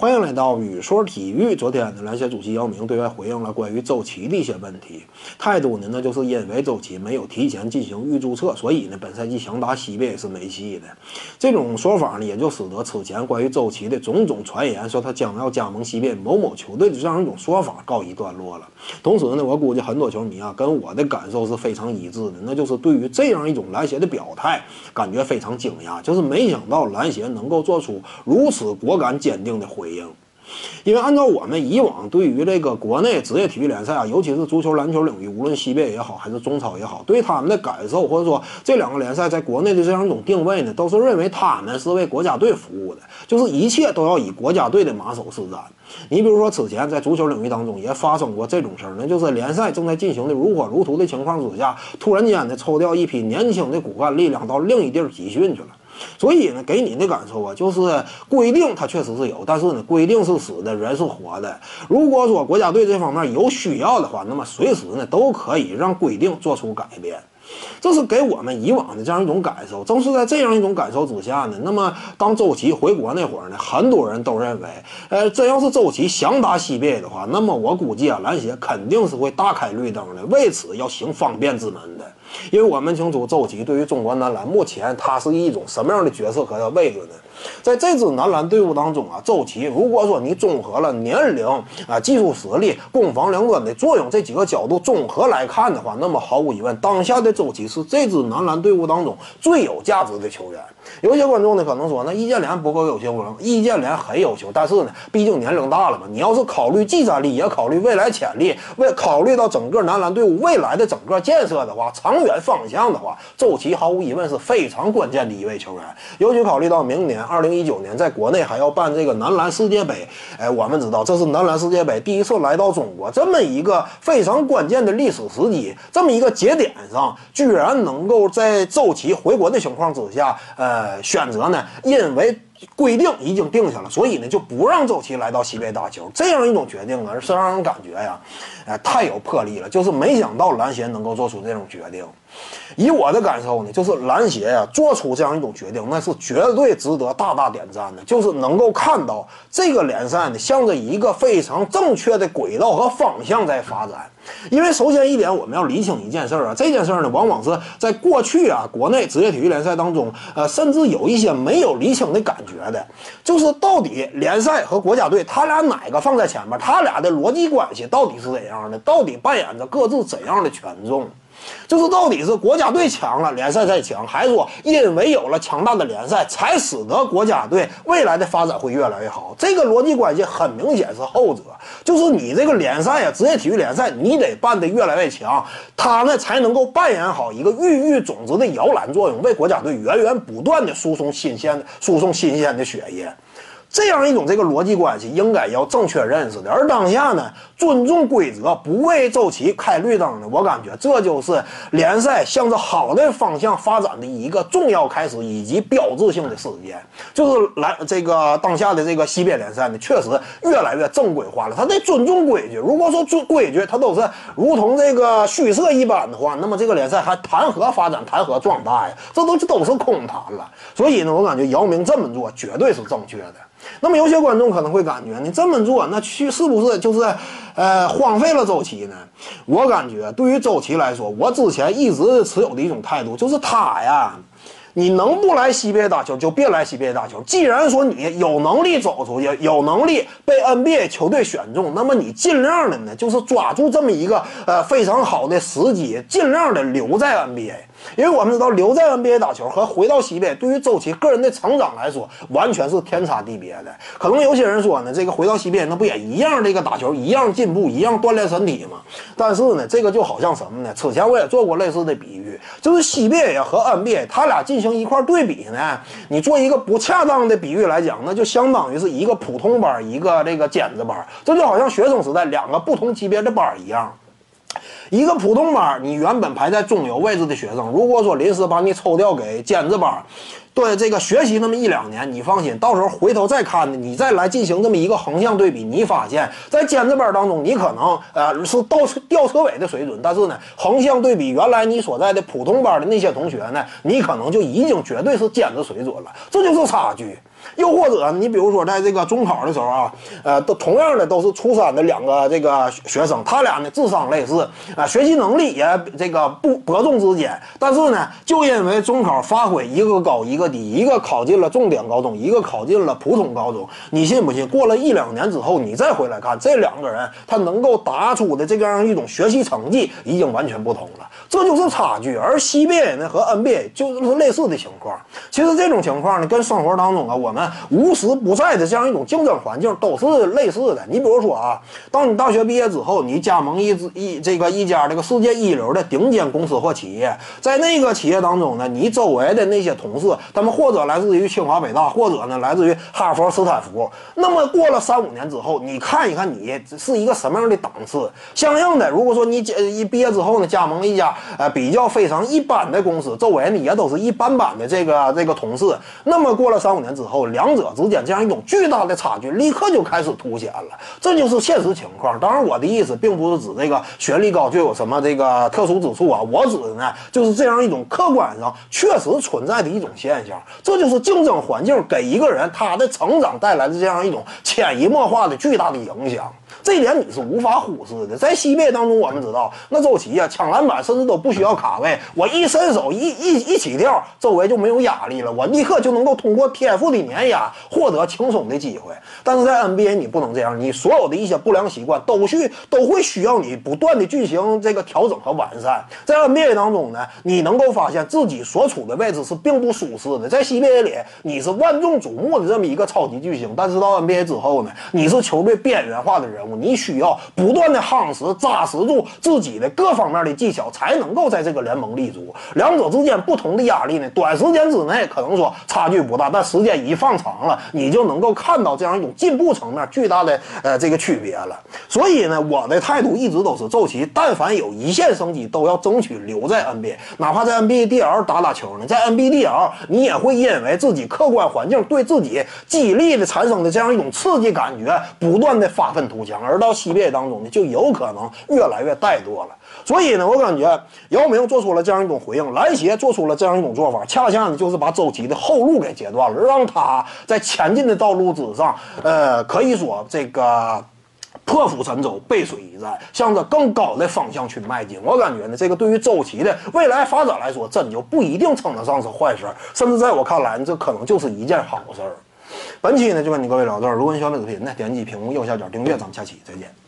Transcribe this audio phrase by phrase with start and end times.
[0.00, 1.56] 欢迎来到雨说体育。
[1.56, 5.02] 昨天呢，篮协主席姚明对外回应了关于周琦的一些问题，
[5.40, 10.86] 态度呢，那就是因为周琦没有提前进行预注册，所以呢，本赛季想打西北是没戏的。
[11.36, 18.68] 这种说法呢，也就使得此前关于周琦的种种传言，说他将要加盟西北某某球队的这样一种说法告一段落了。
[19.02, 24.62] 同时呢，我估计很多球迷啊，跟我的感受是非常一致的，那就是对于这样一种篮协的表态，
[24.94, 29.87] 感觉非常惊讶，就是没想到篮协能够做出如此果敢坚定的回。
[29.88, 30.06] 回应，
[30.84, 45.58] 因为按照我们以往对于这个国内职业体育联赛啊，尤其是足球、篮球领域，无论西北也好，还是中超也好，对他们的感受，或者说这两个联赛在国内的这样一种定位呢，都是认为他们是为国家队服务的，就是一切都要以国家队的马首是瞻。
[46.10, 55.68] 你比如说，此前在足球领域当中也发生过这种事儿，那就是联赛正在进行的如火如荼的情况之下，突然间呢抽调一批年轻的骨干力量到另一地儿集训去了。
[56.18, 57.80] 所以呢，给你的感受啊，就是
[58.28, 61.58] 规定它确实是有，但是呢，规定是死的，人是活的。
[61.88, 67.22] 如果说国家队这方面有需要的话，那么随时呢都可以让规定做出改变。
[67.80, 69.82] 这是给我们以往的这样一种感受。
[69.82, 74.68] 正是在这样一种感受之下呢，那么当周琦回国那会儿呢，很多人都认为，
[75.08, 82.04] 呃，真要是周琦想打西北的话，那么我估计啊，篮协肯定是会大开绿灯的，为此要行方便之门的。
[82.50, 87.14] 因为我们清楚周琦对于中国男篮目前他是一种什么样的角色和位置呢？
[87.62, 91.46] 在这支男篮队伍当中啊，周琦如果说你综合了年龄
[91.86, 100.60] 啊、技术实力、攻防两端的作用这几个角度综合来看的话，那么毫无疑问，当下的周琦是这支男篮队伍当中最有价值的球员。
[101.02, 103.36] 有些观众呢可能说，那易建联不够优秀吗？
[103.38, 106.06] 易建联很优秀，但是呢，毕竟年龄大了嘛。
[106.10, 115.82] 你要是考虑技战力，也考虑未来潜力，为考虑到整个男篮队伍未来的整个建设的话，长远方向的话，周琦毫无疑问是非常关键的一位球员。
[116.16, 117.18] 尤其考虑到明年。
[117.28, 132.36] 二零一九年，在国内还要办这个男篮世界杯，哎，我们知道这是男篮世界杯第一次来到中国，这么一个非常关键的历史时机，这么一个节点上，居然能够在周琦回国的情况之下，呃，选择呢，因为。
[132.74, 136.10] 规定已经定下了，所以呢就不让周琦来到西北打球。
[136.14, 138.18] 这样一种决定呢，是让人感觉呀，
[138.66, 139.68] 哎，太有魄力了。
[139.68, 142.04] 就是没想到篮协能够做出这种决定。
[142.76, 148.02] 以我的感受呢，就是篮协呀做出这样一种决定，那是绝对值得大大点赞的。
[148.04, 154.10] 就是能够看到这个联赛呢，向着一个非常正确的轨道和方向在发展。
[154.50, 162.86] 因为首先一点，我们要理清一件事儿啊，这件事儿呢，往往是在过去啊，国内职业体育联赛当中，呃，甚至有一些没有理清的感觉的，
[163.22, 166.58] 就是到底联赛和国家队，他俩哪个放在前面？
[166.58, 168.78] 他俩的逻辑关系到底是怎样的？
[168.80, 171.08] 到底扮演着各自怎样的权重？
[171.66, 179.34] 就是到底是国家队强了，联赛再强，还是说因为有了强大的联赛，才使得国家队未来的发展会越来越好？
[179.38, 181.42] 这个逻辑关系很明显是后者，
[181.84, 185.44] 就是你这个联赛呀，职业体育联赛，你得办得越来越强，
[185.76, 193.12] 它呢才能够扮演好一个孕育种子的摇篮作用，为国家队源源不断的输送新鲜输送新鲜的血液。
[193.70, 201.42] 这样一种这个逻辑关系应该要正确认识的，而当下呢，尊重规则，不为周琦开绿灯的，我感觉这就是
[201.72, 206.82] 联赛向着好的方向发展的一个重要开始以及标志性的事件。
[207.12, 210.08] 就是来这个当下的这个西边联赛呢，确实
[210.42, 211.54] 越来越正规化了。
[211.54, 214.00] 他得尊重规矩，如果说遵规矩，他都是
[214.34, 218.94] 如同这个虚设一般的话，那么这个联赛还谈何发展，谈何壮大呀？
[219.12, 220.50] 这都都是空谈了。
[220.74, 223.34] 所以呢，我感觉姚明这么做绝对是正确的。
[223.80, 227.14] 那么有些观众可能会感觉，你这么做，那去是不是就是，
[227.54, 228.96] 呃，荒废了周琦呢？
[229.46, 234.14] 我感觉对于周琦来说，我之前一直持有的一种态度就是他呀，
[234.74, 237.20] 你能不来西边打球就别来西边打球。
[237.22, 247.54] 既然说你有能力走出去，有能力被 NBA 球队选中，那么你尽量的呢，就是抓住这么一个呃非常好的时机，尽量的留在 NBA。
[247.96, 253.74] 因为我们知道留在 NBA 打球和回到西北，对于周琦个人的成长来说，完全是天差地别的。
[253.98, 256.42] 可能有些人说呢，这个回到西北那不也一样？
[256.42, 258.78] 这个打球一样进步，一样锻炼身体吗？
[259.16, 260.72] 但是呢，这个就好像什么呢？
[260.74, 265.80] 此前我也做过类似的比喻，就是西北呀和 NBA，他俩进行一块对比呢。
[266.08, 273.92] 你做一个不恰当的比喻来讲，那就相当于是一个普通班，一个这个尖子班，这就好像学生时代两个不同级别的班一样。
[274.90, 280.02] 一个普通班，你原本排在中游位置的学生，如果说临时把你抽调给尖子班，
[280.54, 297.18] 对这个学习那么一两年，你放心，到时候回头再看呢，你再来进行这么一个横向对比，你发现，在尖子班当中，你可能呃是倒车吊车尾的水准，但是呢，横向对比原来你所在的普通班的那些同学呢，你可能就已经绝对是尖子水准了，这就是差距。
[297.56, 299.92] 又或者你比如说在这个中考的时候啊，
[300.22, 305.66] 呃，都同样的都是初三的两个这个学生，他俩呢智商类似啊，学习能力也
[305.98, 314.46] 这个不伯仲之间，但是呢，就因为中考发挥一个高一个低，一个考进了重点高中，一个考进了普通高中，你信不信？
[314.48, 322.16] 过了一两年之后，你再回来看这两个人，他能够打出的这样一种学习成绩已经完全不同了，这就是差距。
[322.16, 324.98] 而 CBA 呢和 NBA 就是类似的情况。
[325.30, 327.37] 其实这种情况呢，跟生活当中啊我们
[327.70, 330.82] 无时不在的这样一种竞争环境都是类似的。
[330.88, 343.90] 你比如说啊，当你大学毕业之后，你加盟一一这个一家这个世界一流的顶尖公司或企业，在那个企业当中呢，你周围的那些同事，他们或者来自于清华北大，或者呢来自于哈佛斯坦福。
[344.14, 348.10] 那么过了三五年之后，你看一看你是一个什么样的档次。
[348.34, 355.64] 相应的，如果说你一毕业之后呢，加盟一家呃比较非常一般的公司，周围呢也都是一般般的这个这个同事，
[356.04, 360.78] 那么过了三五年之后，两者之间这样一种巨大的差距立刻就开始凸显了。
[361.00, 362.18] 这就是现实情况。
[362.18, 370.40] 当然，我的意思并不是指这个学历高就有什么这个特殊之处啊，我指的呢就是这样一种客观上确实存在的一种现象。
[370.62, 376.32] 这就是竞争环境给一个人他的成长带来的这样一种潜移默化的巨大的影响。
[376.62, 378.16] 这一点你是无法忽视的。
[378.16, 388.92] 在西贝当中，我们知道那周琦啊，抢篮板甚至都不需要卡位，我一伸手一一一起跳，周围就没有压力了，我立刻就能够通过天赋的碾压获得轻松的机会。
[389.22, 395.84] 但是在 NBA 你不能这样，你所有的一些不良习惯都需都会需要你不断的进行这个调整和完善。
[396.04, 400.28] 在 NBA 当中呢，你能够发现自己所处的位置是并不舒适的。
[400.28, 406.56] 在 CBA 里，你是万众瞩目的这么一个超级巨星，但是到 NBA 之后呢，你是球队边缘化的人物。
[406.56, 412.34] 你需要不断的夯实、扎实住自己的各方面的技巧，才能够在这个联盟立足。
[412.54, 421.58] 两者之间不同的压力呢，短时间之内可能说差距不大，但时间一放长了，你就能够看到这样一种进步层面巨大的呃这个区别了。
[421.88, 436.40] 所以呢，我的态度一直都是，周琦但凡有一线生机，都要争取留在 NBA，哪怕在 NBADL 打打球呢，在 NBADL 你也会因为自己客观环境对自己激励的产生的这样一种刺激感觉，不断的发愤图强。
[436.42, 439.54] 而到 CBA 当中呢，就有可能越来越怠惰了。
[439.84, 440.80] 所以呢，我感觉
[441.10, 450.82] 姚明做出了这样一种回应，篮协做出了这样一种做法，恰恰呢就是把周琦的后路给截断了，让他啊在前进的道路之上，呃，可以说这个
[451.44, 454.98] 破釜沉舟，背水一战，向着更高的方向去迈进。
[455.04, 462.16] 我感觉呢，这个对于周琦的未来发展来说，真就不一定称得上是坏事，甚至在我看来，这可能就是一件好事儿。
[462.80, 466.87] 本期呢就跟你各位聊到这儿，如果你喜欢这视频呢，点击屏幕右下角订阅，咱们下期再见。